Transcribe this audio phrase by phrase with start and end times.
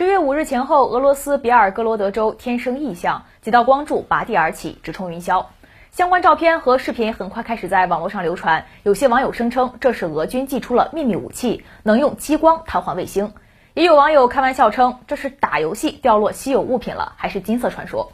[0.00, 5.44] 十月五日前后，俄罗斯别尔哥罗德州天生异象，几道光柱拔地而起，直冲云霄。
[5.92, 8.64] 相关照片和视频很快开始在网络上流传。
[8.82, 13.34] 有些网友声称这是俄军寄出了秘密武器，能用激光瘫痪卫星。
[13.74, 18.10] 也有网友开玩笑称这是打游戏掉落稀有物品了，还是金色传说？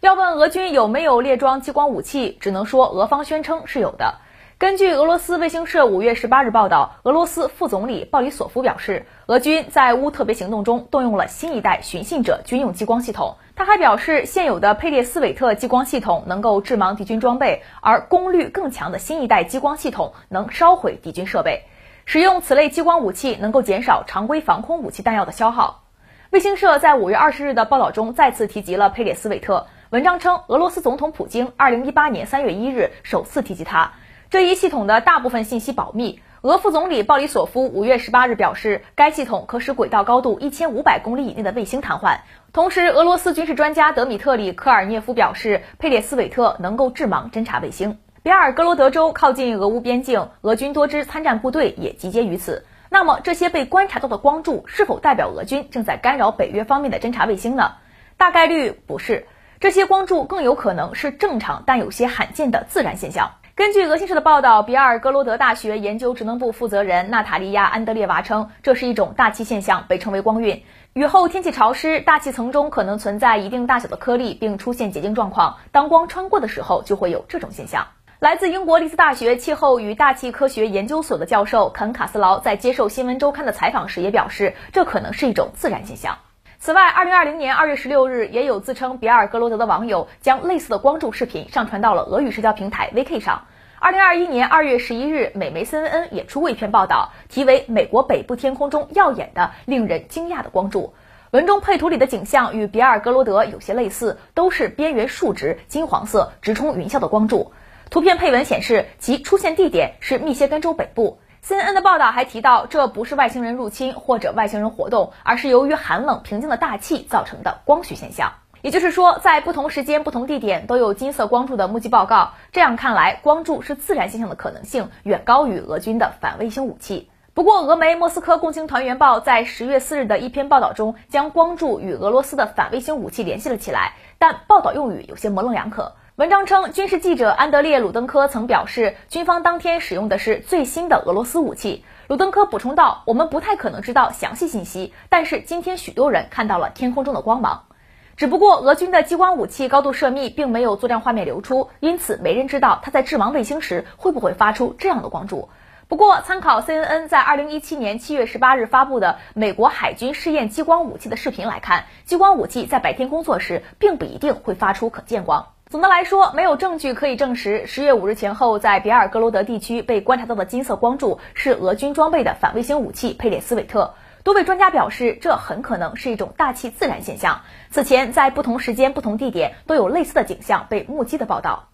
[0.00, 4.14] 要问俄军有没有列装激光武器，只能说俄方宣称是有的。
[4.62, 13.38] 根据俄罗斯卫星社五月十八日报道，俄罗斯副总理鲍里索夫表示，俄军在乌特别行动中动用了新一代寻衅者军用激光系统。
[13.56, 21.64] 他还表示，现有的佩列斯韦特激光系统能够致盲敌军装备，而功率更强的新一代激光系统能烧毁敌军设备。
[22.04, 25.82] 使用此类激光武器能够减少常规防空武器弹药的消耗。
[26.30, 33.90] 卫星社在五月二十日的报道中再次提及了佩列斯韦特，文章称，俄罗斯总统普京二零一八年三月一日首次提及他。
[34.32, 36.22] 这一系统的大部分信息保密。
[36.40, 42.20] 俄副总理鲍里索夫五月十八日表示，该系统可使轨道高度一千五百公里以内的卫星瘫痪。
[42.50, 47.98] 同时，俄罗斯军事专家德米特里科尔涅夫表示，佩列斯韦特能够致盲侦察卫星。
[48.22, 52.64] 比尔格罗德州靠近俄乌边境，俄军多支参战部队也集结于此。
[52.88, 57.72] 那么，这些被观察到的光柱是否代表俄军正在干扰北约方面的侦察卫星呢？
[58.16, 59.26] 大概率不是，
[59.60, 63.32] 这些光柱更有可能是正常但有些罕见的自然现象。
[63.62, 70.64] 根据俄新社的报道，比尔格罗德大学研究职能部负责人娜塔莉亚·安德烈娃称，这是一种大气现象，被称为光晕。
[70.94, 75.58] 雨后天气潮湿，大气层中可能存在一定大小的颗粒，并出现结晶状况。
[75.70, 77.86] 当光穿过的时候，就会有这种现象。
[78.18, 86.18] 来自英国利兹大学气候与大气科学研究所的教授肯卡斯劳在接受《新闻周刊》的采访时也表示，这可能是一种自然现象。
[86.58, 93.44] 此外，二零二零年二月十六日，也有自称比尔格罗德的网友将类似的光柱视频上传到了俄语社交平台 VK 上。
[93.82, 100.94] 二零二一年二月十一日，美媒 CNN 也出过一篇报道，题为《美国北部天空中耀眼的、令人惊讶的光柱》。
[101.32, 107.50] 文中配图里的景象与比尔格罗德有些类似，都是边缘竖直、金黄色、直冲云霄的光柱。
[107.90, 111.18] 图片配文显示，其出现地点是密歇根州北部。
[111.44, 118.32] CNN 的报道还提到，这不是外星人入侵或者外星人活动，而是由于寒冷平静的大气造成的光学现象。
[118.62, 122.30] 也就是说，在不同时间、不同地点都有金色光柱的目击报告。
[122.52, 127.10] 这样看来，光柱是自然现象的可能性远高于俄军的反卫星武器。
[127.34, 135.94] 不过，俄媒《莫斯科共青团员报》在十月四日的一篇报道中，将光柱与俄罗斯的反卫星武器联系了起来，但报道用语有些模棱两可。
[136.14, 141.84] 文章称，军事记者安德烈·鲁登科曾表示，军方当天使用的是最新的俄罗斯武器。
[142.06, 147.64] 鲁登科补充道：“我们不太可能知道详细信息，但是今天许多人看到了天空中的光芒。”
[148.16, 155.48] 只不过，俄军的激光武器高度涉密，并没有作战画面流出，因此没人知道它在致盲卫星时会不会发出这样的光柱。
[155.88, 165.48] 不过，参考 CNN 在2017年7月18日发布的美国海军试验激光武器的视频来看，激光武器在白天工作时，并不一定会发出可见光。
[165.68, 173.94] 总的来说，没有证据可以证实10月5日前后在比尔格罗德地区被观察到的金色光柱是俄军装备的反卫星武器佩列斯韦特。
[174.24, 177.40] 多位专家表示，这很可能是一种大气自然现象。
[177.70, 181.71] 此前，在不同时间、不同地点都有类似的景象被目击的报道。